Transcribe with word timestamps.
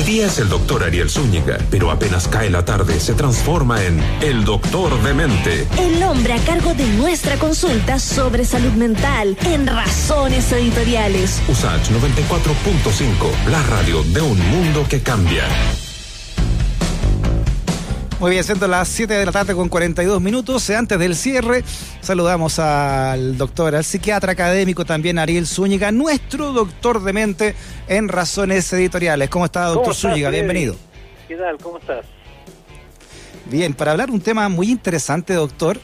De 0.00 0.06
día 0.06 0.28
es 0.28 0.38
el 0.38 0.48
doctor 0.48 0.82
Ariel 0.82 1.10
Zúñiga, 1.10 1.58
pero 1.70 1.90
apenas 1.90 2.26
cae 2.26 2.48
la 2.48 2.64
tarde 2.64 2.98
se 2.98 3.12
transforma 3.12 3.84
en 3.84 4.02
el 4.22 4.46
doctor 4.46 4.98
de 5.02 5.12
mente. 5.12 5.68
El 5.78 6.02
hombre 6.02 6.32
a 6.32 6.38
cargo 6.38 6.72
de 6.72 6.86
nuestra 6.94 7.36
consulta 7.36 7.98
sobre 7.98 8.46
salud 8.46 8.72
mental 8.72 9.36
en 9.44 9.66
Razones 9.66 10.50
Editoriales. 10.52 11.42
USACH 11.48 11.90
94.5, 11.90 13.50
la 13.50 13.62
radio 13.64 14.02
de 14.04 14.22
un 14.22 14.38
mundo 14.50 14.86
que 14.88 15.02
cambia. 15.02 15.44
Muy 18.20 18.32
bien, 18.32 18.44
siendo 18.44 18.68
las 18.68 18.86
7 18.88 19.14
de 19.14 19.24
la 19.24 19.32
tarde 19.32 19.54
con 19.54 19.70
42 19.70 20.20
minutos. 20.20 20.68
Antes 20.68 20.98
del 20.98 21.16
cierre, 21.16 21.64
saludamos 22.02 22.58
al 22.58 23.38
doctor, 23.38 23.74
al 23.74 23.82
psiquiatra 23.82 24.32
académico 24.32 24.84
también, 24.84 25.18
Ariel 25.18 25.46
Zúñiga, 25.46 25.90
nuestro 25.90 26.52
doctor 26.52 27.02
de 27.02 27.14
mente 27.14 27.54
en 27.88 28.10
Razones 28.10 28.70
Editoriales. 28.74 29.30
¿Cómo 29.30 29.46
está, 29.46 29.64
doctor 29.68 29.94
Zúñiga? 29.94 30.28
Bienvenido. 30.28 30.76
¿Qué 31.28 31.36
tal? 31.36 31.56
¿Cómo 31.62 31.78
estás? 31.78 32.04
Bien, 33.46 33.72
para 33.72 33.92
hablar 33.92 34.10
un 34.10 34.20
tema 34.20 34.50
muy 34.50 34.70
interesante, 34.70 35.32
doctor, 35.32 35.80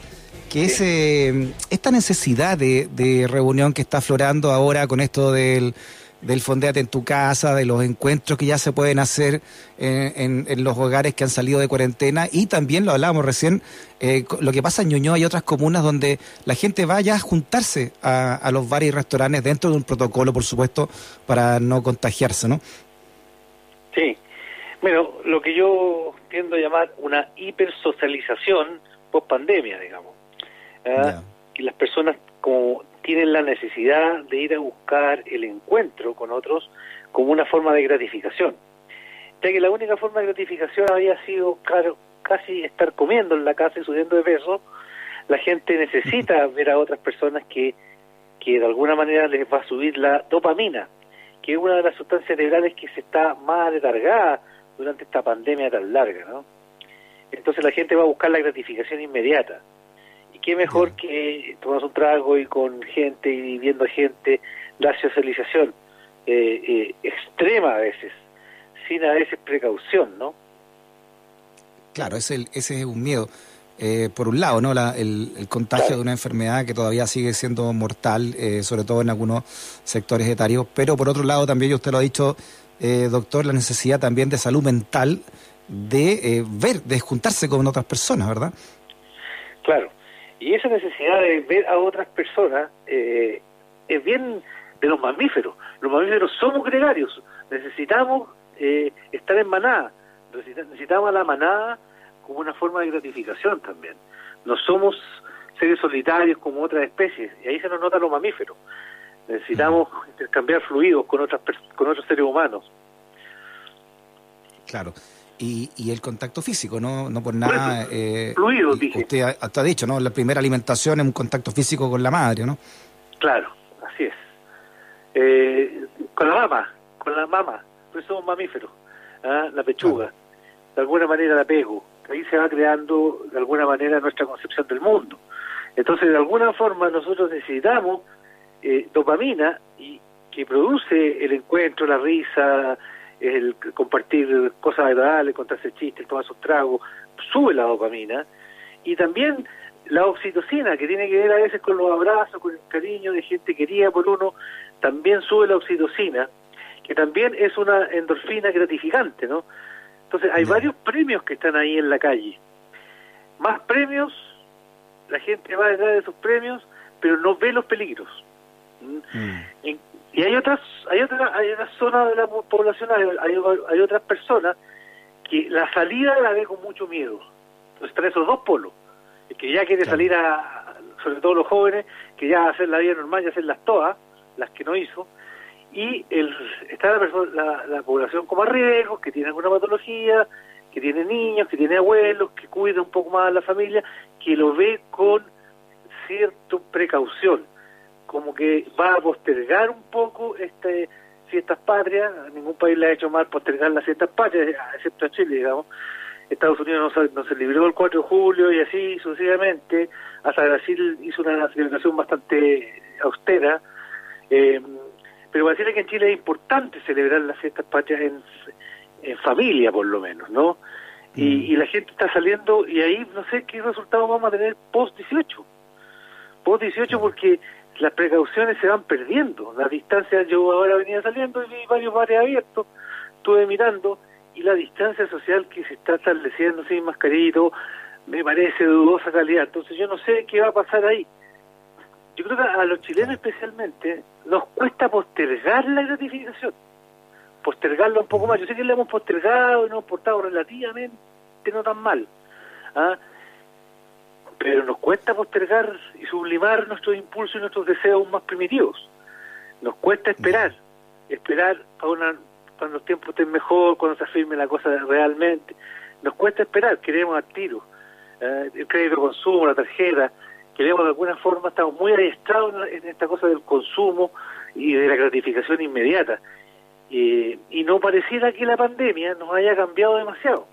que 0.47 0.65
es 0.65 0.79
eh, 0.79 1.51
esta 1.71 1.89
necesidad 1.89 2.55
de, 2.55 2.87
de 2.95 3.25
reunión 3.27 3.73
que 3.73 3.81
está 3.81 3.97
aflorando 3.97 4.51
ahora 4.51 4.85
con 4.85 5.01
esto 5.01 5.31
del 5.31 5.73
del 6.27 6.41
Fondeate 6.41 6.81
en 6.81 6.87
tu 6.87 7.03
casa, 7.05 7.55
de 7.55 7.65
los 7.65 7.81
encuentros 7.83 8.37
que 8.37 8.45
ya 8.45 8.57
se 8.57 8.73
pueden 8.73 8.99
hacer 8.99 9.41
en, 9.77 10.45
en, 10.47 10.63
los 10.63 10.77
hogares 10.77 11.13
que 11.15 11.23
han 11.23 11.29
salido 11.29 11.59
de 11.59 11.69
cuarentena 11.69 12.27
y 12.29 12.47
también 12.47 12.85
lo 12.85 12.91
hablábamos 12.91 13.23
recién, 13.25 13.61
eh, 14.01 14.25
lo 14.41 14.51
que 14.51 14.61
pasa 14.61 14.81
en 14.81 14.89
Ñuñoa 14.89 15.17
y 15.17 15.25
otras 15.25 15.43
comunas 15.43 15.83
donde 15.83 16.19
la 16.45 16.53
gente 16.53 16.85
vaya 16.85 17.15
a 17.15 17.19
juntarse 17.19 17.93
a, 18.01 18.35
a, 18.35 18.51
los 18.51 18.67
bares 18.67 18.89
y 18.89 18.91
restaurantes 18.91 19.41
dentro 19.41 19.69
de 19.69 19.77
un 19.77 19.83
protocolo, 19.83 20.33
por 20.33 20.43
supuesto, 20.43 20.89
para 21.25 21.61
no 21.61 21.81
contagiarse, 21.81 22.49
¿no? 22.49 22.59
Sí. 23.95 24.17
Bueno, 24.81 25.13
lo 25.23 25.41
que 25.41 25.55
yo 25.55 26.13
tiendo 26.29 26.57
a 26.57 26.59
llamar 26.59 26.91
una 26.97 27.29
hipersocialización 27.37 28.81
post 29.11 29.27
pandemia, 29.27 29.79
digamos. 29.79 30.13
¿eh? 30.83 31.15
Y 31.55 31.63
las 31.63 31.73
personas 31.75 32.17
como 32.41 32.83
tienen 33.07 33.31
la 33.31 33.41
necesidad 33.41 34.25
de 34.25 34.35
ir 34.35 34.53
a 34.53 34.59
buscar 34.59 35.23
el 35.27 35.45
encuentro 35.45 36.13
con 36.13 36.29
otros 36.29 36.69
como 37.13 37.31
una 37.31 37.45
forma 37.45 37.73
de 37.73 37.83
gratificación. 37.83 38.53
Ya 39.41 39.49
que 39.49 39.61
la 39.61 39.69
única 39.69 39.95
forma 39.95 40.19
de 40.19 40.25
gratificación 40.25 40.87
había 40.91 41.17
sido 41.25 41.55
claro, 41.63 41.95
casi 42.21 42.65
estar 42.65 42.91
comiendo 42.91 43.33
en 43.35 43.45
la 43.45 43.53
casa 43.53 43.79
y 43.79 43.85
subiendo 43.85 44.17
de 44.17 44.23
peso, 44.23 44.59
la 45.29 45.37
gente 45.37 45.77
necesita 45.77 46.45
ver 46.53 46.69
a 46.69 46.77
otras 46.77 46.99
personas 46.99 47.45
que, 47.45 47.75
que 48.41 48.59
de 48.59 48.65
alguna 48.65 48.93
manera 48.93 49.29
les 49.29 49.47
va 49.47 49.59
a 49.59 49.67
subir 49.67 49.97
la 49.97 50.25
dopamina, 50.29 50.89
que 51.41 51.53
es 51.53 51.57
una 51.57 51.77
de 51.77 51.83
las 51.83 51.95
sustancias 51.95 52.27
cerebrales 52.27 52.73
que 52.75 52.89
se 52.89 52.99
está 52.99 53.35
más 53.35 53.71
letargada 53.71 54.41
durante 54.77 55.05
esta 55.05 55.21
pandemia 55.21 55.69
tan 55.69 55.93
larga, 55.93 56.25
¿no? 56.25 56.43
Entonces 57.31 57.63
la 57.63 57.71
gente 57.71 57.95
va 57.95 58.01
a 58.01 58.07
buscar 58.07 58.31
la 58.31 58.39
gratificación 58.39 58.99
inmediata 58.99 59.61
qué 60.47 60.55
mejor 60.55 60.93
que 60.93 61.57
tomas 61.61 61.83
un 61.83 61.91
trago 61.91 62.37
y 62.37 62.45
con 62.45 62.81
gente 62.81 63.29
y 63.29 63.57
viendo 63.57 63.85
gente, 63.85 64.39
la 64.79 64.97
socialización 65.01 65.73
eh, 66.25 66.61
eh, 66.65 66.95
extrema 67.03 67.75
a 67.75 67.79
veces, 67.79 68.13
sin 68.87 69.03
a 69.03 69.11
veces 69.11 69.37
precaución, 69.43 70.17
¿no? 70.17 70.33
Claro, 71.93 72.15
ese, 72.15 72.45
ese 72.53 72.79
es 72.79 72.85
un 72.85 73.03
miedo. 73.03 73.27
Eh, 73.77 74.09
por 74.15 74.29
un 74.29 74.39
lado, 74.39 74.61
¿no? 74.61 74.71
el, 74.71 75.47
contagio 75.49 75.97
de 75.97 76.01
una 76.01 76.11
enfermedad 76.11 76.65
que 76.65 76.73
todavía 76.73 77.07
sigue 77.07 77.33
siendo 77.33 77.73
mortal, 77.73 78.33
sobre 78.61 78.85
todo 78.85 79.01
en 79.01 79.09
algunos 79.09 79.43
sectores 79.83 80.29
etarios, 80.29 80.65
pero 80.73 80.95
por 80.95 81.09
otro 81.09 81.23
lado 81.23 81.45
también, 81.45 81.73
usted 81.73 81.91
lo 81.91 81.97
ha 81.97 82.01
dicho, 82.01 82.37
doctor, 83.11 83.45
la 83.45 83.53
necesidad 83.53 83.99
también 83.99 84.29
de 84.29 84.37
salud 84.37 84.63
mental, 84.63 85.21
de 85.67 86.45
ver, 86.49 86.81
de 86.83 87.01
juntarse 87.01 87.49
con 87.49 87.67
otras 87.67 87.85
personas, 87.85 88.29
¿verdad? 88.29 88.53
Claro, 89.63 89.91
y 90.39 90.53
esa 90.53 90.67
necesidad 90.69 91.21
de 91.21 91.41
ver 91.41 91.67
a 91.67 91.77
otras 91.77 92.07
personas 92.09 92.69
eh, 92.85 93.41
es 93.87 94.03
bien 94.03 94.43
de 94.79 94.87
los 94.87 94.99
mamíferos. 94.99 95.55
Los 95.81 95.91
mamíferos 95.91 96.31
somos 96.39 96.63
gregarios, 96.63 97.21
necesitamos 97.49 98.29
eh, 98.59 98.91
estar 99.11 99.37
en 99.37 99.47
manada, 99.47 99.91
necesitamos 100.33 101.09
a 101.09 101.11
la 101.11 101.23
manada 101.23 101.79
como 102.25 102.39
una 102.39 102.53
forma 102.53 102.81
de 102.81 102.91
gratificación 102.91 103.59
también. 103.61 103.95
No 104.45 104.55
somos 104.57 104.95
seres 105.59 105.79
solitarios 105.79 106.37
como 106.37 106.61
otras 106.61 106.83
especies, 106.83 107.31
y 107.43 107.47
ahí 107.47 107.59
se 107.59 107.69
nos 107.69 107.79
nota 107.79 107.97
los 107.97 108.11
mamíferos. 108.11 108.57
Necesitamos 109.27 109.89
intercambiar 110.07 110.61
fluidos 110.61 111.05
con, 111.05 111.21
otras, 111.21 111.41
con 111.75 111.87
otros 111.87 112.05
seres 112.05 112.23
humanos. 112.23 112.71
Claro 114.67 114.93
y, 115.39 115.69
y 115.77 115.91
el 115.91 116.01
contacto 116.01 116.41
físico, 116.41 116.79
no, 116.79 117.09
no 117.09 117.21
por 117.21 117.33
nada. 117.33 117.87
Eh, 117.91 118.33
fluido, 118.35 118.75
dije. 118.75 118.99
Usted 118.99 119.37
ha, 119.39 119.63
dicho, 119.63 119.85
¿no? 119.85 119.99
La 119.99 120.09
primera 120.09 120.39
alimentación 120.39 120.99
es 120.99 121.05
un 121.05 121.11
contacto 121.11 121.51
físico 121.51 121.89
con 121.89 122.01
la 122.01 122.11
madre, 122.11 122.45
¿no? 122.45 122.57
Claro, 123.19 123.49
así 123.85 124.05
es. 124.05 124.13
Eh, 125.13 125.85
con 126.13 126.29
la 126.29 126.35
mama, 126.35 126.73
con 126.97 127.15
la 127.15 127.27
mama, 127.27 127.63
pues 127.91 128.05
somos 128.05 128.25
mamíferos, 128.25 128.71
¿ah? 129.23 129.49
la 129.53 129.63
pechuga, 129.63 130.11
de 130.75 130.81
alguna 130.81 131.07
manera 131.07 131.33
el 131.33 131.39
apego, 131.39 131.83
ahí 132.09 132.23
se 132.25 132.37
va 132.37 132.49
creando 132.49 133.25
de 133.31 133.37
alguna 133.37 133.65
manera 133.65 133.99
nuestra 133.99 134.25
concepción 134.25 134.67
del 134.67 134.81
mundo. 134.81 135.17
Entonces, 135.75 136.09
de 136.09 136.17
alguna 136.17 136.53
forma, 136.53 136.89
nosotros 136.89 137.29
necesitamos 137.31 138.01
eh, 138.61 138.87
dopamina 138.93 139.59
y 139.77 139.99
que 140.31 140.45
produce 140.45 141.23
el 141.23 141.33
encuentro, 141.33 141.85
la 141.87 141.97
risa, 141.97 142.77
el 143.19 143.55
compartir 143.73 144.53
cosas 144.61 144.85
agradables, 144.87 145.35
contarse 145.35 145.71
chistes, 145.73 146.07
tomar 146.07 146.25
sus 146.25 146.39
tragos, 146.41 146.81
sube 147.31 147.53
la 147.53 147.63
dopamina. 147.63 148.25
Y 148.83 148.95
también 148.95 149.47
la 149.89 150.05
oxitocina, 150.05 150.77
que 150.77 150.87
tiene 150.87 151.09
que 151.09 151.17
ver 151.17 151.31
a 151.31 151.37
veces 151.37 151.61
con 151.61 151.77
los 151.77 151.91
abrazos, 151.91 152.41
con 152.41 152.53
el 152.53 152.59
cariño 152.67 153.11
de 153.11 153.21
gente 153.21 153.55
querida 153.55 153.91
por 153.91 154.07
uno, 154.07 154.33
también 154.81 155.21
sube 155.21 155.47
la 155.47 155.57
oxitocina, 155.57 156.29
que 156.83 156.95
también 156.95 157.33
es 157.37 157.57
una 157.57 157.85
endorfina 157.87 158.51
gratificante, 158.51 159.27
¿no? 159.27 159.43
Entonces 160.03 160.31
hay 160.33 160.45
varios 160.45 160.73
premios 160.75 161.23
que 161.23 161.33
están 161.33 161.55
ahí 161.55 161.77
en 161.77 161.89
la 161.89 161.99
calle. 161.99 162.39
Más 163.39 163.59
premios, 163.61 164.13
la 165.09 165.19
gente 165.19 165.55
va 165.55 165.67
detrás 165.69 165.89
de 165.89 165.97
esos 165.99 166.15
premios, 166.15 166.65
pero 167.01 167.17
no 167.17 167.35
ve 167.35 167.51
los 167.51 167.65
peligros. 167.65 168.07
Mm. 168.81 169.75
Y 170.13 170.23
hay 170.23 170.35
otras, 170.35 170.59
hay 170.89 171.01
otra, 171.01 171.35
hay 171.35 171.51
una 171.51 171.67
zona 171.77 172.05
de 172.05 172.15
la 172.15 172.27
población, 172.27 172.89
hay, 172.91 173.79
otras 173.79 174.01
personas 174.03 174.57
que 175.29 175.49
la 175.49 175.71
salida 175.73 176.19
la 176.19 176.31
ve 176.31 176.45
con 176.45 176.61
mucho 176.61 176.87
miedo. 176.87 177.19
Entonces 177.73 177.89
están 177.89 178.05
esos 178.05 178.25
dos 178.25 178.39
polos. 178.45 178.73
El 179.29 179.37
que 179.37 179.51
ya 179.51 179.65
quiere 179.65 179.85
salir 179.85 180.13
a, 180.13 180.75
sobre 181.03 181.21
todo 181.21 181.35
los 181.35 181.47
jóvenes, 181.47 181.85
que 182.15 182.27
ya 182.27 182.49
hacer 182.49 182.69
la 182.69 182.79
vida 182.79 182.93
normal 182.93 183.23
y 183.23 183.27
hacerlas 183.27 183.63
todas, 183.65 183.97
las 184.37 184.49
que 184.51 184.63
no 184.63 184.75
hizo, 184.75 185.07
y 185.73 186.05
el, 186.09 186.33
está 186.69 186.93
la, 186.93 186.99
persona, 186.99 187.65
la, 187.67 187.83
población 187.83 188.25
como 188.25 188.43
a 188.43 188.45
riesgo, 188.45 189.01
que 189.01 189.11
tiene 189.11 189.27
alguna 189.27 189.49
patología, 189.49 190.27
que 190.71 190.79
tiene 190.79 191.03
niños, 191.03 191.47
que 191.49 191.57
tiene 191.57 191.77
abuelos, 191.77 192.31
que 192.31 192.47
cuida 192.47 192.81
un 192.81 192.89
poco 192.89 193.09
más 193.09 193.27
a 193.27 193.31
la 193.31 193.41
familia, 193.41 193.83
que 194.23 194.35
lo 194.35 194.53
ve 194.53 194.79
con 194.91 195.23
cierta 196.07 196.57
precaución 196.71 197.45
como 198.07 198.33
que 198.33 198.65
va 198.79 198.93
a 198.93 199.01
postergar 199.01 199.69
un 199.69 199.83
poco 199.83 200.35
este 200.37 200.89
fiestas 201.27 201.59
patrias, 201.59 202.11
ningún 202.33 202.55
país 202.55 202.77
le 202.77 202.87
ha 202.87 202.91
hecho 202.93 203.09
mal 203.09 203.27
postergar 203.27 203.71
las 203.71 203.83
fiestas 203.83 204.09
patrias, 204.09 204.55
excepto 204.75 205.05
a 205.05 205.09
Chile, 205.09 205.35
digamos. 205.35 205.65
Estados 206.29 206.59
Unidos 206.59 206.93
no 206.95 207.03
se, 207.03 207.13
no 207.13 207.23
se 207.23 207.35
libró 207.35 207.65
el 207.65 207.73
4 207.73 208.01
de 208.01 208.07
julio 208.07 208.51
y 208.51 208.59
así 208.59 208.99
sucesivamente, 208.99 209.89
hasta 210.23 210.43
Brasil 210.43 210.97
hizo 211.01 211.21
una 211.21 211.47
celebración 211.53 211.95
bastante 211.95 212.81
austera, 213.01 213.61
eh, 214.29 214.61
pero 215.31 215.47
a 215.47 215.51
decirle 215.51 215.73
que 215.73 215.81
en 215.81 215.87
Chile 215.87 216.11
es 216.11 216.17
importante 216.17 216.81
celebrar 216.81 217.21
las 217.21 217.37
fiestas 217.37 217.65
patrias 217.65 218.01
en, 218.01 218.21
en 219.03 219.17
familia, 219.19 219.71
por 219.71 219.85
lo 219.85 220.01
menos, 220.01 220.29
¿no? 220.29 220.57
Y, 221.15 221.23
mm. 221.23 221.41
y, 221.43 221.55
la 221.55 221.65
gente 221.67 221.91
está 221.91 222.11
saliendo 222.11 222.67
y 222.67 222.81
ahí 222.81 223.07
no 223.13 223.23
sé 223.29 223.43
qué 223.43 223.61
resultados 223.61 224.09
vamos 224.09 224.27
a 224.27 224.31
tener 224.31 224.55
post 224.71 224.97
18. 224.97 225.45
Post 226.43 226.61
18 226.61 226.99
porque 226.99 227.39
las 227.79 227.93
precauciones 227.93 228.57
se 228.59 228.67
van 228.67 228.83
perdiendo. 228.83 229.53
La 229.57 229.67
distancia, 229.67 230.23
yo 230.23 230.51
ahora 230.51 230.75
venía 230.77 231.01
saliendo 231.01 231.43
y 231.43 231.47
vi 231.47 231.65
varios 231.67 231.93
bares 231.93 232.19
abiertos, 232.19 232.65
estuve 233.17 233.45
mirando, 233.45 233.99
y 234.35 234.43
la 234.43 234.53
distancia 234.53 235.07
social 235.07 235.47
que 235.47 235.63
se 235.65 235.73
está 235.75 235.95
estableciendo 235.95 236.63
sin 236.65 236.83
mascarito 236.83 237.51
me 238.05 238.23
parece 238.23 238.63
de 238.63 238.69
dudosa 238.69 239.11
calidad. 239.11 239.45
Entonces 239.45 239.77
yo 239.77 239.87
no 239.87 239.97
sé 239.99 240.25
qué 240.25 240.41
va 240.41 240.49
a 240.49 240.53
pasar 240.53 240.85
ahí. 240.85 241.05
Yo 242.15 242.23
creo 242.23 242.37
que 242.37 242.43
a 242.43 242.65
los 242.65 242.81
chilenos 242.81 243.15
especialmente 243.15 244.03
nos 244.25 244.45
cuesta 244.47 244.89
postergar 244.89 245.65
la 245.69 245.83
gratificación, 245.83 246.53
postergarlo 247.43 248.01
un 248.01 248.07
poco 248.07 248.27
más. 248.27 248.39
Yo 248.39 248.47
sé 248.47 248.55
que 248.55 248.63
le 248.63 248.73
hemos 248.73 248.87
postergado 248.87 249.65
y 249.65 249.69
nos 249.69 249.79
hemos 249.79 249.85
portado 249.85 250.21
relativamente 250.21 250.95
no 251.53 251.63
tan 251.63 251.77
mal. 251.77 252.07
¿ah? 252.75 252.97
Pero 254.37 254.63
nos 254.63 254.77
cuesta 254.77 255.13
postergar 255.13 255.79
y 255.99 256.05
sublimar 256.05 256.67
nuestros 256.67 256.95
impulsos 256.95 257.35
y 257.35 257.39
nuestros 257.39 257.65
deseos 257.65 258.09
más 258.09 258.21
primitivos. 258.23 258.89
Nos 259.61 259.75
cuesta 259.75 260.11
esperar, 260.11 260.53
esperar 261.09 261.57
a 261.79 261.87
una 261.87 262.15
cuando 262.57 262.77
los 262.77 262.85
tiempos 262.85 263.09
estén 263.09 263.31
mejor, 263.31 263.77
cuando 263.77 263.97
se 263.97 264.03
afirme 264.03 264.35
la 264.35 264.47
cosa 264.47 264.69
realmente. 264.87 265.55
Nos 266.03 266.13
cuesta 266.15 266.43
esperar, 266.43 266.79
queremos 266.79 267.15
al 267.15 267.23
tiro. 267.25 267.63
Eh, 268.19 268.49
el 268.53 268.67
crédito 268.67 268.95
de 268.95 269.01
consumo, 269.01 269.47
la 269.47 269.55
tarjeta, 269.55 270.11
queremos 270.55 270.83
de 270.83 270.89
alguna 270.89 271.15
forma, 271.17 271.49
estamos 271.49 271.79
muy 271.79 271.91
adiestrados 271.93 272.53
en, 272.67 272.87
esta 272.87 273.07
cosa 273.07 273.27
del 273.27 273.41
consumo 273.41 274.11
y 274.55 274.73
de 274.73 274.87
la 274.87 274.95
gratificación 274.95 275.61
inmediata. 275.61 276.19
y 276.89 277.63
no 277.65 277.79
pareciera 277.79 278.31
que 278.31 278.45
la 278.45 278.55
pandemia 278.55 279.15
nos 279.15 279.33
haya 279.33 279.55
cambiado 279.55 279.97
demasiado. 279.97 280.47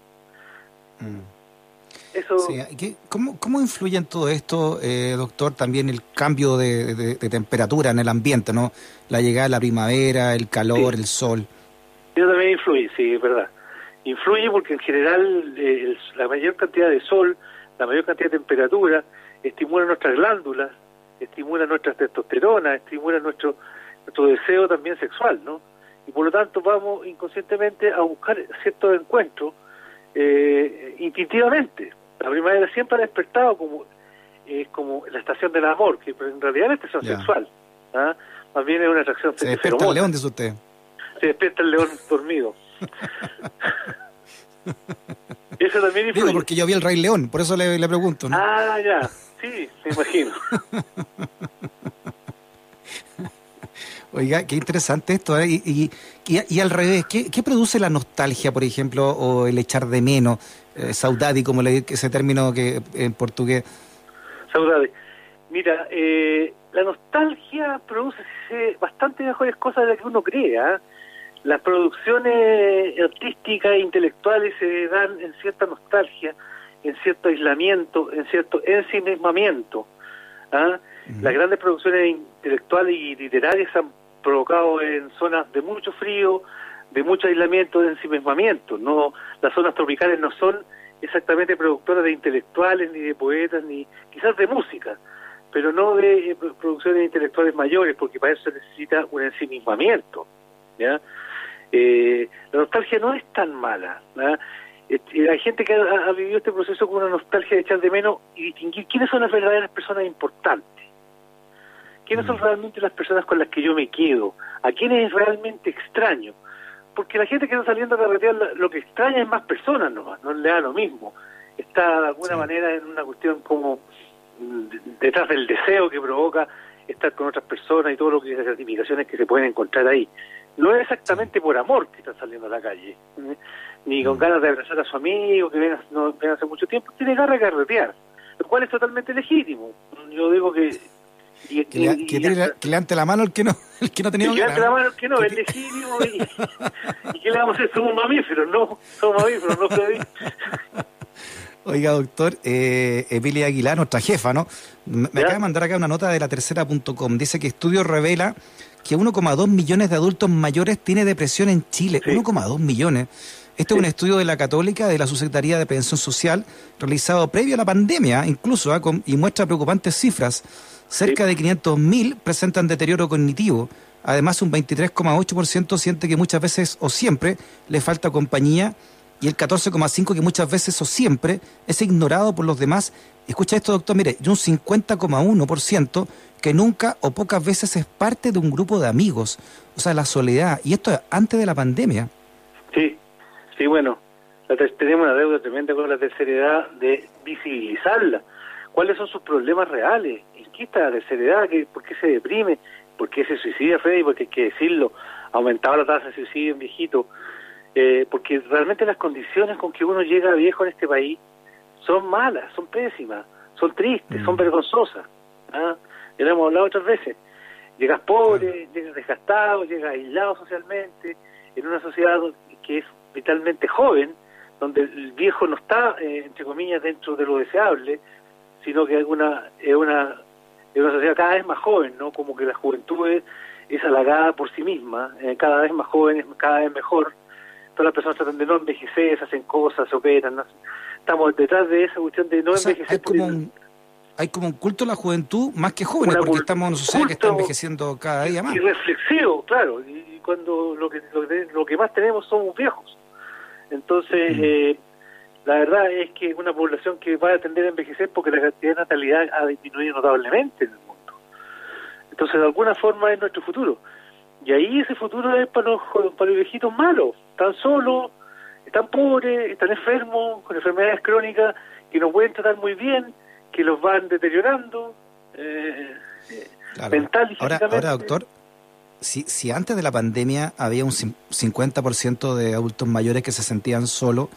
Mm. 1.00 1.33
Eso... 2.14 2.36
¿cómo, 3.08 3.38
¿Cómo 3.38 3.60
influye 3.60 3.96
en 3.96 4.06
todo 4.06 4.28
esto, 4.28 4.78
eh, 4.82 5.14
doctor, 5.16 5.54
también 5.54 5.88
el 5.88 6.00
cambio 6.14 6.56
de, 6.56 7.16
temperatura 7.28 7.90
en 7.90 7.98
el 7.98 8.08
ambiente, 8.08 8.52
no? 8.52 8.72
La 9.08 9.20
llegada 9.20 9.46
de 9.46 9.50
la 9.50 9.60
primavera, 9.60 10.34
el 10.34 10.48
calor, 10.48 10.94
el 10.94 11.06
sol. 11.06 11.46
Eso 12.14 12.28
también 12.28 12.52
influye, 12.52 12.90
sí, 12.96 13.14
es 13.14 13.20
verdad. 13.20 13.48
Influye 14.04 14.50
porque 14.50 14.74
en 14.74 14.78
general 14.78 15.54
eh, 15.56 15.96
la 16.16 16.28
mayor 16.28 16.54
cantidad 16.56 16.88
de 16.88 17.00
sol, 17.00 17.36
la 17.78 17.86
mayor 17.86 18.04
cantidad 18.04 18.30
de 18.30 18.38
temperatura, 18.38 19.04
estimula 19.42 19.86
nuestras 19.86 20.14
glándulas, 20.14 20.70
estimula 21.18 21.66
nuestra 21.66 21.94
testosterona, 21.94 22.76
estimula 22.76 23.18
nuestro, 23.18 23.56
nuestro 24.04 24.26
deseo 24.26 24.68
también 24.68 24.98
sexual, 25.00 25.40
¿no? 25.44 25.60
Y 26.06 26.12
por 26.12 26.26
lo 26.26 26.30
tanto 26.30 26.60
vamos 26.60 27.06
inconscientemente 27.06 27.92
a 27.92 28.00
buscar 28.00 28.36
ciertos 28.62 29.00
encuentros 29.00 29.54
eh, 30.14 30.94
instintivamente. 30.98 31.92
La 32.24 32.30
primavera 32.30 32.72
siempre 32.72 32.96
ha 32.96 33.00
despertado 33.02 33.58
como 33.58 33.84
es 34.46 34.66
como 34.68 35.04
la 35.10 35.18
estación 35.18 35.52
del 35.52 35.66
amor, 35.66 35.98
que 35.98 36.12
en 36.12 36.40
realidad 36.40 36.72
es 36.72 36.82
estación 36.82 37.04
sexual. 37.04 37.46
¿ah? 37.92 38.16
Más 38.54 38.64
bien 38.64 38.82
es 38.82 38.88
una 38.88 39.02
atracción 39.02 39.34
Se 39.36 39.46
despierta 39.46 39.86
el 39.86 39.94
león, 39.94 40.10
dice 40.10 40.26
usted. 40.26 40.54
Se 41.20 41.26
despierta 41.26 41.62
el 41.62 41.70
león 41.70 41.88
dormido. 42.08 42.54
Eso 45.58 45.80
también 45.80 46.08
influye. 46.08 46.28
Digo, 46.28 46.32
porque 46.32 46.54
yo 46.54 46.64
vi 46.64 46.72
el 46.72 46.80
Rey 46.80 46.96
León, 46.96 47.28
por 47.28 47.42
eso 47.42 47.54
le, 47.56 47.78
le 47.78 47.86
pregunto. 47.86 48.28
¿no? 48.28 48.36
Ah, 48.36 48.80
ya. 48.80 49.08
Sí, 49.40 49.68
me 49.84 49.92
imagino. 49.92 50.32
Oiga, 54.12 54.44
qué 54.46 54.56
interesante 54.56 55.12
esto. 55.12 55.38
¿eh? 55.38 55.46
Y, 55.48 55.90
y, 56.26 56.60
al 56.60 56.70
revés, 56.70 57.04
¿qué, 57.06 57.30
¿qué, 57.30 57.42
produce 57.42 57.78
la 57.78 57.90
nostalgia, 57.90 58.50
por 58.52 58.64
ejemplo, 58.64 59.10
o 59.10 59.46
el 59.46 59.58
echar 59.58 59.86
de 59.86 60.00
menos? 60.00 60.38
Eh, 60.76 60.92
saudade, 60.92 61.44
como 61.44 61.62
le 61.62 61.84
ese 61.88 62.10
término 62.10 62.52
que 62.52 62.80
en 62.94 63.12
portugués. 63.14 63.62
Saudade. 64.52 64.90
Mira, 65.50 65.86
eh, 65.90 66.52
la 66.72 66.82
nostalgia 66.82 67.80
produce 67.86 68.18
bastante 68.80 69.22
mejores 69.22 69.54
cosas 69.56 69.84
de 69.84 69.90
las 69.90 69.98
que 69.98 70.06
uno 70.06 70.22
crea. 70.22 70.74
¿ah? 70.74 70.80
Las 71.44 71.60
producciones 71.60 72.98
artísticas 73.00 73.72
e 73.72 73.78
intelectuales 73.78 74.54
se 74.58 74.88
dan 74.88 75.20
en 75.20 75.32
cierta 75.34 75.66
nostalgia, 75.66 76.34
en 76.82 76.96
cierto 77.02 77.28
aislamiento, 77.28 78.12
en 78.12 78.26
cierto 78.26 78.60
ensimismamiento. 78.64 79.86
¿ah? 80.50 80.80
Las 81.20 81.34
grandes 81.34 81.60
producciones 81.60 82.16
intelectuales 82.16 82.96
y 82.96 83.14
literarias 83.14 83.74
han 83.76 83.92
provocado 84.24 84.80
en 84.80 85.10
zonas 85.18 85.52
de 85.52 85.62
mucho 85.62 85.92
frío, 85.92 86.42
de 86.94 87.02
mucho 87.02 87.26
aislamiento, 87.26 87.80
de 87.80 87.90
ensimismamiento. 87.90 88.78
No, 88.78 89.12
las 89.42 89.52
zonas 89.52 89.74
tropicales 89.74 90.18
no 90.20 90.30
son 90.32 90.64
exactamente 91.02 91.56
productoras 91.56 92.04
de 92.04 92.12
intelectuales, 92.12 92.90
ni 92.92 93.00
de 93.00 93.14
poetas, 93.14 93.64
ni 93.64 93.86
quizás 94.12 94.36
de 94.36 94.46
música, 94.46 94.96
pero 95.52 95.72
no 95.72 95.96
de 95.96 96.30
eh, 96.30 96.36
producciones 96.60 97.04
intelectuales 97.04 97.54
mayores, 97.54 97.96
porque 97.96 98.20
para 98.20 98.32
eso 98.32 98.44
se 98.44 98.52
necesita 98.52 99.06
un 99.10 99.22
ensimismamiento. 99.22 100.26
¿ya? 100.78 101.00
Eh, 101.72 102.28
la 102.52 102.60
nostalgia 102.60 103.00
no 103.00 103.12
es 103.12 103.24
tan 103.32 103.52
mala. 103.52 104.00
Este, 104.88 105.28
hay 105.28 105.38
gente 105.40 105.64
que 105.64 105.74
ha, 105.74 106.12
vivido 106.12 106.38
este 106.38 106.52
proceso 106.52 106.86
con 106.86 107.02
una 107.02 107.10
nostalgia 107.10 107.56
de 107.56 107.62
echar 107.62 107.80
de 107.80 107.90
menos 107.90 108.18
y 108.36 108.44
distinguir 108.44 108.86
quiénes 108.86 109.10
son 109.10 109.22
las 109.22 109.32
verdaderas 109.32 109.70
personas 109.70 110.04
importantes. 110.04 110.84
¿Quiénes 112.06 112.26
son 112.26 112.36
mm. 112.36 112.40
realmente 112.40 112.80
las 112.80 112.92
personas 112.92 113.24
con 113.24 113.38
las 113.40 113.48
que 113.48 113.62
yo 113.62 113.74
me 113.74 113.88
quedo? 113.88 114.34
¿A 114.62 114.70
quiénes 114.70 115.06
es 115.06 115.12
realmente 115.12 115.70
extraño? 115.70 116.34
Porque 116.94 117.18
la 117.18 117.26
gente 117.26 117.48
que 117.48 117.54
está 117.54 117.66
saliendo 117.66 117.94
a 117.94 117.98
carretear 117.98 118.34
lo 118.56 118.70
que 118.70 118.78
extraña 118.78 119.22
es 119.22 119.28
más 119.28 119.42
personas 119.42 119.92
nomás, 119.92 120.22
no 120.22 120.32
le 120.32 120.48
da 120.48 120.60
lo 120.60 120.72
mismo. 120.72 121.14
Está 121.56 122.00
de 122.00 122.08
alguna 122.08 122.36
manera 122.36 122.74
en 122.74 122.84
una 122.84 123.04
cuestión 123.04 123.40
como 123.40 123.80
mm, 124.38 124.98
detrás 125.00 125.28
del 125.28 125.46
deseo 125.46 125.90
que 125.90 126.00
provoca 126.00 126.48
estar 126.86 127.12
con 127.12 127.28
otras 127.28 127.44
personas 127.44 127.92
y 127.92 127.96
todo 127.96 128.10
lo 128.10 128.20
que 128.20 128.34
las 128.34 128.44
gratificaciones 128.44 129.06
que 129.06 129.16
se 129.16 129.26
pueden 129.26 129.48
encontrar 129.48 129.86
ahí. 129.88 130.08
No 130.56 130.74
es 130.74 130.82
exactamente 130.82 131.40
por 131.40 131.56
amor 131.56 131.88
que 131.88 131.98
están 131.98 132.16
saliendo 132.16 132.46
a 132.46 132.50
la 132.50 132.60
calle, 132.60 132.90
¿eh? 132.90 133.36
ni 133.86 134.04
con 134.04 134.16
mm. 134.16 134.20
ganas 134.20 134.42
de 134.42 134.48
abrazar 134.48 134.78
a 134.78 134.84
su 134.84 134.96
amigo 134.96 135.50
que 135.50 135.58
ven, 135.58 135.76
no, 135.90 136.12
ven 136.12 136.30
hace 136.30 136.46
mucho 136.46 136.66
tiempo, 136.66 136.92
tiene 136.96 137.14
ganas 137.14 137.40
de 137.40 137.40
carretear, 137.40 137.94
lo 138.38 138.46
cual 138.46 138.62
es 138.62 138.70
totalmente 138.70 139.12
legítimo. 139.12 139.72
Yo 140.10 140.30
digo 140.30 140.52
que 140.52 140.70
y, 141.48 141.64
que, 141.64 141.78
le, 141.78 142.06
que, 142.06 142.68
levante 142.68 142.94
la 142.94 143.04
mano 143.04 143.22
el 143.22 143.32
que 143.32 143.44
no, 143.44 143.56
el 143.80 143.90
que 143.90 144.02
no 144.02 144.10
tenía 144.10 144.28
Que 144.30 144.34
levante 144.34 144.60
la 144.60 144.70
mano 144.70 144.86
el 144.86 144.94
que 144.94 145.08
no, 145.08 145.22
es 145.22 145.32
legítimo. 145.32 145.98
Y, 146.02 147.16
y 147.16 147.20
que 147.20 147.30
le 147.30 147.38
vamos 147.38 147.54
a 147.54 147.58
hacer, 147.58 147.70
somos 147.74 147.94
mamíferos, 147.94 148.48
no, 148.50 148.78
somos 149.00 149.22
mamíferos, 149.22 149.58
no 149.58 149.68
Freddy. 149.68 149.98
Oiga, 151.66 151.92
doctor, 151.92 152.38
eh, 152.44 153.06
Emilia 153.08 153.46
Aguilar, 153.46 153.76
nuestra 153.76 153.98
jefa, 154.00 154.34
¿no? 154.34 154.46
Me, 154.84 155.08
acaba 155.08 155.34
de 155.34 155.38
mandar 155.38 155.62
acá 155.62 155.76
una 155.76 155.88
nota 155.88 156.10
de 156.10 156.20
la 156.20 156.28
tercera.com. 156.28 157.16
Dice 157.16 157.38
que 157.38 157.46
estudio 157.46 157.82
revela 157.82 158.34
que 158.82 158.98
1,2 158.98 159.48
millones 159.48 159.88
de 159.88 159.96
adultos 159.96 160.28
mayores 160.28 160.78
tiene 160.78 161.06
depresión 161.06 161.48
en 161.48 161.64
Chile. 161.70 162.02
1,2 162.04 162.58
millones. 162.58 163.08
Este 163.56 163.72
es 163.72 163.78
un 163.78 163.84
estudio 163.84 164.16
de 164.16 164.24
la 164.24 164.36
Católica, 164.36 164.88
de 164.88 164.98
la 164.98 165.06
Subsecretaría 165.06 165.60
de 165.60 165.66
Pensión 165.66 165.96
Social, 165.96 166.44
realizado 166.80 167.28
previo 167.28 167.54
a 167.54 167.58
la 167.58 167.64
pandemia, 167.64 168.26
incluso, 168.26 168.72
¿ah? 168.72 168.82
y 169.06 169.16
muestra 169.16 169.46
preocupantes 169.46 169.94
cifras. 169.94 170.42
Cerca 170.88 171.24
de 171.24 171.36
500.000 171.36 172.16
presentan 172.16 172.66
deterioro 172.66 173.08
cognitivo. 173.08 173.68
Además, 174.02 174.42
un 174.42 174.50
23,8% 174.50 175.78
siente 175.78 176.08
que 176.08 176.16
muchas 176.16 176.40
veces 176.40 176.78
o 176.80 176.90
siempre 176.90 177.38
le 177.68 177.80
falta 177.80 178.10
compañía 178.10 178.74
y 179.20 179.28
el 179.28 179.36
14,5% 179.36 180.14
que 180.14 180.20
muchas 180.20 180.50
veces 180.50 180.82
o 180.82 180.84
siempre 180.84 181.40
es 181.68 181.80
ignorado 181.80 182.34
por 182.34 182.44
los 182.44 182.58
demás. 182.58 182.92
Escucha 183.28 183.54
esto, 183.54 183.70
doctor, 183.70 183.94
mire, 183.94 184.18
y 184.20 184.28
un 184.28 184.34
50,1% 184.34 186.08
que 186.40 186.52
nunca 186.52 186.96
o 187.00 187.12
pocas 187.12 187.42
veces 187.44 187.76
es 187.76 187.86
parte 187.86 188.32
de 188.32 188.38
un 188.40 188.50
grupo 188.50 188.80
de 188.80 188.88
amigos. 188.88 189.38
O 189.76 189.80
sea, 189.80 189.94
la 189.94 190.04
soledad. 190.04 190.60
Y 190.64 190.72
esto 190.72 191.00
antes 191.08 191.38
de 191.38 191.46
la 191.46 191.54
pandemia. 191.54 192.10
Sí, 193.64 193.68
bueno, 193.68 193.96
tenemos 194.76 195.06
una 195.06 195.14
deuda 195.14 195.38
tremenda 195.38 195.74
con 195.74 195.88
la 195.88 195.96
tercera 195.96 196.30
edad 196.30 196.70
de 196.72 197.08
visibilizarla. 197.24 198.20
¿Cuáles 198.72 198.98
son 198.98 199.06
sus 199.06 199.22
problemas 199.22 199.68
reales? 199.68 200.20
qué 200.52 200.64
está 200.64 200.80
la 200.80 200.90
tercera 200.90 201.22
edad? 201.22 201.66
¿Por 201.72 201.82
qué 201.82 201.94
se 201.94 202.08
deprime? 202.08 202.58
¿Por 202.98 203.08
qué 203.08 203.24
se 203.24 203.38
suicida 203.38 203.78
Freddy? 203.78 204.02
Porque 204.02 204.24
hay 204.24 204.28
que 204.28 204.44
decirlo, 204.50 204.92
aumentaba 205.32 205.78
la 205.78 205.86
tasa 205.86 206.08
de 206.08 206.14
suicidio 206.14 206.52
en 206.52 206.58
viejito. 206.58 207.06
Eh, 207.74 208.06
porque 208.10 208.38
realmente 208.40 208.84
las 208.84 208.98
condiciones 208.98 209.56
con 209.56 209.72
que 209.72 209.86
uno 209.86 210.02
llega 210.02 210.34
viejo 210.34 210.66
en 210.66 210.72
este 210.72 210.86
país 210.86 211.18
son 211.86 212.06
malas, 212.10 212.52
son 212.54 212.66
pésimas, 212.66 213.24
son 213.54 213.74
tristes, 213.74 214.22
son 214.26 214.34
mm. 214.34 214.38
vergonzosas. 214.40 215.06
¿ah? 215.54 215.74
Ya 216.18 216.24
lo 216.26 216.32
hemos 216.32 216.46
hablado 216.48 216.66
otras 216.66 216.84
veces. 216.84 217.16
Llegas 217.78 218.00
pobre, 218.00 218.68
llegas 218.74 218.94
desgastado, 218.94 219.64
llegas 219.64 219.92
aislado 219.92 220.36
socialmente, 220.36 221.16
en 221.56 221.66
una 221.66 221.80
sociedad 221.80 222.20
que 222.62 222.78
es 222.78 222.84
vitalmente 223.14 223.68
joven, 223.68 224.14
donde 224.60 224.82
el 224.82 225.12
viejo 225.12 225.46
no 225.46 225.56
está, 225.56 225.96
eh, 226.00 226.24
entre 226.26 226.44
comillas, 226.44 226.82
dentro 226.82 227.16
de 227.16 227.24
lo 227.24 227.38
deseable, 227.38 228.00
sino 228.64 228.86
que 228.86 228.98
es 228.98 229.04
una, 229.04 229.50
es 229.60 229.74
una 229.74 230.16
es 230.74 230.82
una 230.82 230.92
sociedad 230.92 231.16
cada 231.16 231.34
vez 231.34 231.46
más 231.46 231.58
joven, 231.58 231.94
¿no? 231.98 232.12
Como 232.12 232.36
que 232.36 232.44
la 232.44 232.54
juventud 232.54 233.08
es, 233.08 233.22
halagada 233.82 234.32
por 234.32 234.50
sí 234.54 234.62
misma, 234.62 235.14
eh, 235.20 235.36
cada 235.36 235.62
vez 235.62 235.72
más 235.72 235.86
joven, 235.88 236.24
cada 236.36 236.60
vez 236.60 236.72
mejor. 236.72 237.12
Todas 237.72 237.86
las 237.86 237.94
personas 237.94 238.16
tratan 238.16 238.38
de 238.38 238.46
no 238.46 238.56
envejecer, 238.56 239.20
hacen 239.22 239.42
cosas, 239.42 239.88
se 239.88 239.96
operan. 239.96 240.42
Estamos 240.98 241.34
detrás 241.34 241.68
de 241.68 241.84
esa 241.84 241.96
cuestión 241.96 242.28
de 242.28 242.42
no 242.42 242.56
envejecer. 242.56 242.86
Hay 242.88 242.98
como, 243.00 243.26
un, 243.26 243.52
hay 244.16 244.28
como 244.28 244.46
un 244.46 244.52
culto 244.52 244.84
a 244.84 244.86
la 244.88 244.94
juventud 244.94 245.52
más 245.54 245.72
que 245.72 245.84
jóvenes, 245.84 246.16
porque 246.16 246.38
estamos 246.38 246.62
en 246.62 246.68
una 246.68 246.76
sociedad 246.76 247.06
que 247.06 247.12
está 247.14 247.28
envejeciendo 247.28 247.98
cada 247.98 248.24
día 248.24 248.42
más. 248.44 248.54
Y 248.54 248.60
reflexivo, 248.60 249.42
claro. 249.42 249.80
Y 249.80 250.20
cuando 250.24 250.76
lo 250.76 250.88
que, 250.88 251.02
lo 251.52 251.66
que, 251.66 251.76
más 251.76 251.92
tenemos 251.94 252.26
somos 252.26 252.54
viejos. 252.54 252.96
Entonces, 253.74 254.38
eh, 254.40 254.78
la 255.44 255.58
verdad 255.58 255.90
es 255.90 256.10
que 256.12 256.30
es 256.30 256.36
una 256.36 256.52
población 256.52 256.98
que 256.98 257.16
va 257.16 257.32
a 257.32 257.38
tender 257.38 257.64
a 257.64 257.68
envejecer 257.68 258.08
porque 258.08 258.30
la 258.30 258.40
cantidad 258.40 258.74
de 258.74 258.80
natalidad 258.80 259.28
ha 259.32 259.46
disminuido 259.46 259.96
notablemente 259.96 260.64
en 260.64 260.70
el 260.70 260.78
mundo. 260.78 261.12
Entonces, 262.10 262.38
de 262.38 262.46
alguna 262.46 262.74
forma 262.76 263.12
es 263.12 263.20
nuestro 263.20 263.42
futuro. 263.42 263.78
Y 264.44 264.52
ahí 264.52 264.80
ese 264.80 264.94
futuro 264.94 265.36
es 265.36 265.48
para 265.48 265.70
los, 265.70 265.80
para 266.16 266.30
los 266.30 266.36
viejitos 266.36 266.72
malos. 266.76 267.16
Están 267.32 267.54
solos, 267.54 268.12
están 268.64 268.88
pobres, 268.88 269.50
están 269.50 269.70
enfermos, 269.70 270.42
con 270.44 270.56
enfermedades 270.56 271.00
crónicas 271.02 271.56
que 271.90 271.98
no 271.98 272.12
pueden 272.12 272.32
tratar 272.32 272.56
muy 272.56 272.74
bien, 272.74 273.12
que 273.50 273.64
los 273.64 273.80
van 273.80 274.08
deteriorando 274.08 274.94
eh, 275.34 275.96
mental 276.90 277.30
y 277.30 277.36
ahora, 277.42 277.58
ahora, 277.70 277.90
doctor, 277.90 278.26
si, 279.04 279.22
si 279.22 279.50
antes 279.50 279.76
de 279.76 279.82
la 279.82 279.92
pandemia 279.92 280.52
había 280.58 280.84
un 280.84 280.90
50% 280.90 282.34
de 282.34 282.54
adultos 282.54 282.88
mayores 282.88 283.22
que 283.22 283.32
se 283.32 283.42
sentían 283.42 283.86
solos, 283.86 284.28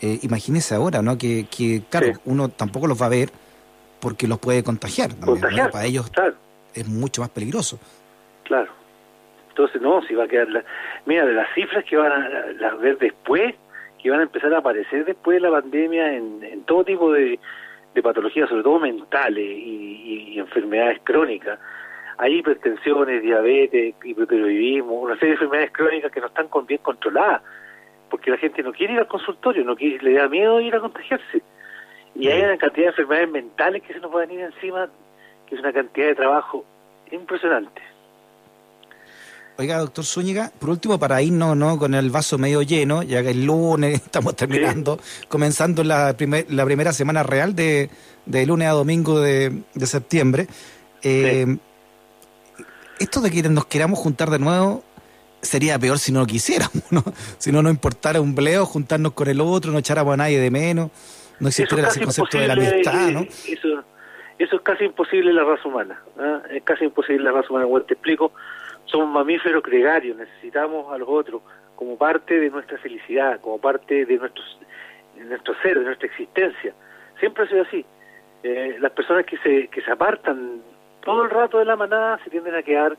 eh, 0.00 0.20
imagínese 0.22 0.74
ahora, 0.74 1.02
¿no? 1.02 1.18
Que, 1.18 1.46
que 1.46 1.82
claro, 1.90 2.12
uno 2.24 2.48
tampoco 2.48 2.86
los 2.86 3.00
va 3.00 3.06
a 3.06 3.10
ver 3.10 3.30
porque 4.00 4.28
los 4.28 4.38
puede 4.38 4.62
contagiar. 4.62 5.14
contagiar 5.16 5.70
Para 5.70 5.84
ellos 5.84 6.10
es 6.74 6.88
mucho 6.88 7.22
más 7.22 7.30
peligroso. 7.30 7.78
Claro. 8.44 8.70
Entonces, 9.48 9.82
no, 9.82 10.02
si 10.02 10.14
va 10.14 10.24
a 10.24 10.28
quedar... 10.28 10.48
La... 10.48 10.64
Mira, 11.04 11.26
de 11.26 11.32
las 11.32 11.52
cifras 11.54 11.84
que 11.84 11.96
van 11.96 12.12
a 12.12 12.74
ver 12.76 12.98
después, 12.98 13.54
que 14.00 14.10
van 14.10 14.20
a 14.20 14.22
empezar 14.22 14.54
a 14.54 14.58
aparecer 14.58 15.04
después 15.04 15.42
de 15.42 15.48
la 15.48 15.50
pandemia 15.50 16.14
en, 16.14 16.62
todo 16.64 16.84
tipo 16.84 17.12
de, 17.12 17.40
patologías, 18.00 18.48
sobre 18.48 18.62
todo 18.62 18.78
mentales 18.78 19.44
y, 19.44 20.38
enfermedades 20.38 21.00
crónicas. 21.02 21.58
Hay 22.18 22.38
hipertensiones, 22.38 23.22
diabetes, 23.22 23.94
hipertiroidismo, 24.04 24.94
una 24.94 25.14
serie 25.14 25.28
de 25.28 25.34
enfermedades 25.34 25.72
crónicas 25.72 26.12
que 26.12 26.20
no 26.20 26.26
están 26.26 26.48
bien 26.66 26.80
controladas, 26.82 27.42
porque 28.10 28.30
la 28.30 28.38
gente 28.38 28.62
no 28.62 28.72
quiere 28.72 28.94
ir 28.94 28.98
al 28.98 29.06
consultorio, 29.06 29.64
no 29.64 29.76
quiere, 29.76 30.02
le 30.02 30.14
da 30.14 30.28
miedo 30.28 30.60
ir 30.60 30.74
a 30.74 30.80
contagiarse. 30.80 31.42
Y 32.16 32.26
hay 32.28 32.42
una 32.42 32.58
cantidad 32.58 32.86
de 32.86 32.90
enfermedades 32.90 33.30
mentales 33.30 33.82
que 33.82 33.92
se 33.92 34.00
nos 34.00 34.10
pueden 34.10 34.32
ir 34.32 34.40
encima, 34.40 34.88
que 35.46 35.54
es 35.54 35.60
una 35.60 35.72
cantidad 35.72 36.08
de 36.08 36.14
trabajo 36.16 36.64
impresionante. 37.12 37.80
Oiga, 39.60 39.78
doctor 39.78 40.04
Zúñiga, 40.04 40.52
por 40.58 40.70
último, 40.70 40.98
para 40.98 41.20
irnos 41.20 41.56
¿no? 41.56 41.78
con 41.78 41.94
el 41.94 42.10
vaso 42.10 42.38
medio 42.38 42.62
lleno, 42.62 43.02
ya 43.02 43.22
que 43.22 43.30
el 43.30 43.44
lunes 43.44 43.94
estamos 44.06 44.34
terminando, 44.36 44.98
comenzando 45.28 45.84
la, 45.84 46.16
la 46.48 46.64
primera 46.64 46.92
semana 46.92 47.22
real 47.22 47.54
de, 47.54 47.90
de 48.24 48.46
lunes 48.46 48.68
a 48.68 48.72
domingo 48.72 49.20
de, 49.20 49.62
septiembre. 49.84 50.46
Eh, 51.02 51.58
esto 52.98 53.20
de 53.20 53.30
que 53.30 53.42
nos 53.48 53.66
queramos 53.66 53.98
juntar 53.98 54.30
de 54.30 54.38
nuevo 54.38 54.82
sería 55.40 55.78
peor 55.78 55.98
si 55.98 56.12
no 56.12 56.20
lo 56.20 56.26
quisiéramos, 56.26 56.82
¿no? 56.90 57.02
Si 57.38 57.52
no 57.52 57.62
nos 57.62 57.72
importara 57.72 58.20
un 58.20 58.34
bleo, 58.34 58.66
juntarnos 58.66 59.12
con 59.12 59.28
el 59.28 59.40
otro, 59.40 59.72
no 59.72 59.78
echáramos 59.78 60.14
a 60.14 60.16
nadie 60.16 60.40
de 60.40 60.50
menos, 60.50 60.90
no 61.40 61.48
existiera 61.48 61.88
ese 61.88 62.02
concepto 62.02 62.38
de 62.38 62.46
la 62.46 62.54
amistad, 62.54 63.10
¿no? 63.10 63.20
Eso, 63.20 63.84
eso 64.38 64.56
es 64.56 64.62
casi 64.62 64.84
imposible 64.84 65.30
en 65.30 65.36
la 65.36 65.44
raza 65.44 65.68
humana, 65.68 66.00
¿ah? 66.18 66.42
es 66.50 66.62
casi 66.62 66.84
imposible 66.84 67.18
en 67.18 67.24
la 67.24 67.32
raza 67.32 67.48
humana. 67.50 67.66
Bueno, 67.66 67.86
te 67.86 67.94
explico 67.94 68.32
somos 68.90 69.08
mamíferos 69.08 69.62
gregarios, 69.62 70.16
necesitamos 70.16 70.92
a 70.92 70.98
los 70.98 71.08
otros 71.08 71.42
como 71.76 71.96
parte 71.96 72.38
de 72.38 72.50
nuestra 72.50 72.78
felicidad, 72.78 73.40
como 73.40 73.58
parte 73.58 74.04
de, 74.04 74.16
nuestros, 74.16 74.58
de 75.16 75.24
nuestro 75.24 75.54
ser, 75.62 75.78
de 75.78 75.84
nuestra 75.84 76.08
existencia. 76.08 76.74
Siempre 77.20 77.44
ha 77.44 77.48
sido 77.48 77.62
así. 77.62 77.84
Eh, 78.42 78.76
las 78.80 78.92
personas 78.92 79.24
que 79.26 79.36
se, 79.38 79.68
que 79.68 79.82
se 79.82 79.90
apartan 79.90 80.62
todo 81.04 81.24
el 81.24 81.30
rato 81.30 81.58
de 81.58 81.64
la 81.64 81.76
manada 81.76 82.18
se 82.24 82.30
tienden 82.30 82.54
a 82.54 82.62
quedar 82.62 82.96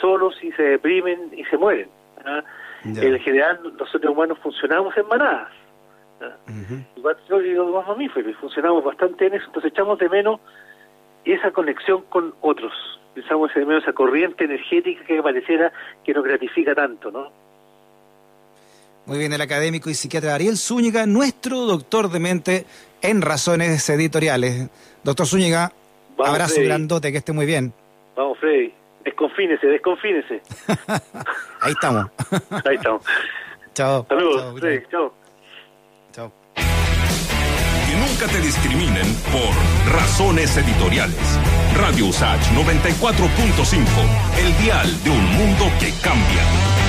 solos 0.00 0.34
y 0.42 0.52
se 0.52 0.62
deprimen 0.62 1.30
y 1.36 1.44
se 1.44 1.56
mueren. 1.56 1.88
¿ah? 2.24 2.42
En 2.84 3.18
general, 3.20 3.60
los 3.78 3.90
seres 3.90 4.10
humanos 4.10 4.38
funcionamos 4.42 4.96
en 4.96 5.06
manadas. 5.06 5.52
¿ah? 6.20 6.36
Igual 6.96 7.16
que 7.26 7.32
los 7.54 7.66
demás 7.66 7.86
mamíferos, 7.86 8.36
funcionamos 8.36 8.84
bastante 8.84 9.26
en 9.26 9.34
eso, 9.34 9.46
entonces 9.46 9.72
echamos 9.72 9.98
de 9.98 10.08
menos 10.08 10.40
esa 11.24 11.50
conexión 11.50 12.02
con 12.08 12.34
otros 12.40 12.72
pensamos 13.14 13.50
en 13.54 13.66
menos 13.66 13.82
esa 13.82 13.92
corriente 13.92 14.44
energética 14.44 15.04
que 15.04 15.22
pareciera 15.22 15.72
que 16.04 16.12
nos 16.12 16.24
gratifica 16.24 16.74
tanto, 16.74 17.10
¿no? 17.10 17.30
Muy 19.04 19.18
bien, 19.18 19.32
el 19.32 19.40
académico 19.40 19.90
y 19.90 19.94
psiquiatra 19.94 20.34
Ariel 20.34 20.56
Zúñiga, 20.56 21.06
nuestro 21.06 21.62
doctor 21.62 22.08
de 22.08 22.20
mente 22.20 22.66
en 23.00 23.20
razones 23.20 23.88
editoriales. 23.90 24.70
Doctor 25.02 25.26
Zúñiga, 25.26 25.72
abrazo 26.18 26.60
grandote, 26.60 27.12
que 27.12 27.18
esté 27.18 27.32
muy 27.32 27.46
bien. 27.46 27.72
Vamos, 28.16 28.38
Freddy, 28.38 28.72
desconfínese, 29.04 29.66
desconfínese. 29.66 30.42
Ahí 31.60 31.72
estamos. 31.72 32.06
Ahí 32.64 32.76
estamos. 32.76 33.02
Chao. 33.74 34.06
Saludos, 34.08 34.60
Freddy, 34.60 34.84
chao. 34.90 35.14
Chao. 36.12 36.32
Que 36.54 37.96
nunca 37.96 38.26
te 38.32 38.40
discriminen 38.40 39.06
por 39.32 39.92
razones 39.92 40.56
editoriales. 40.56 41.40
Radio 41.76 42.06
Usach 42.06 42.40
94.5, 42.52 43.82
el 44.38 44.64
dial 44.64 45.04
de 45.04 45.10
un 45.10 45.24
mundo 45.36 45.64
que 45.80 45.90
cambia. 46.02 46.81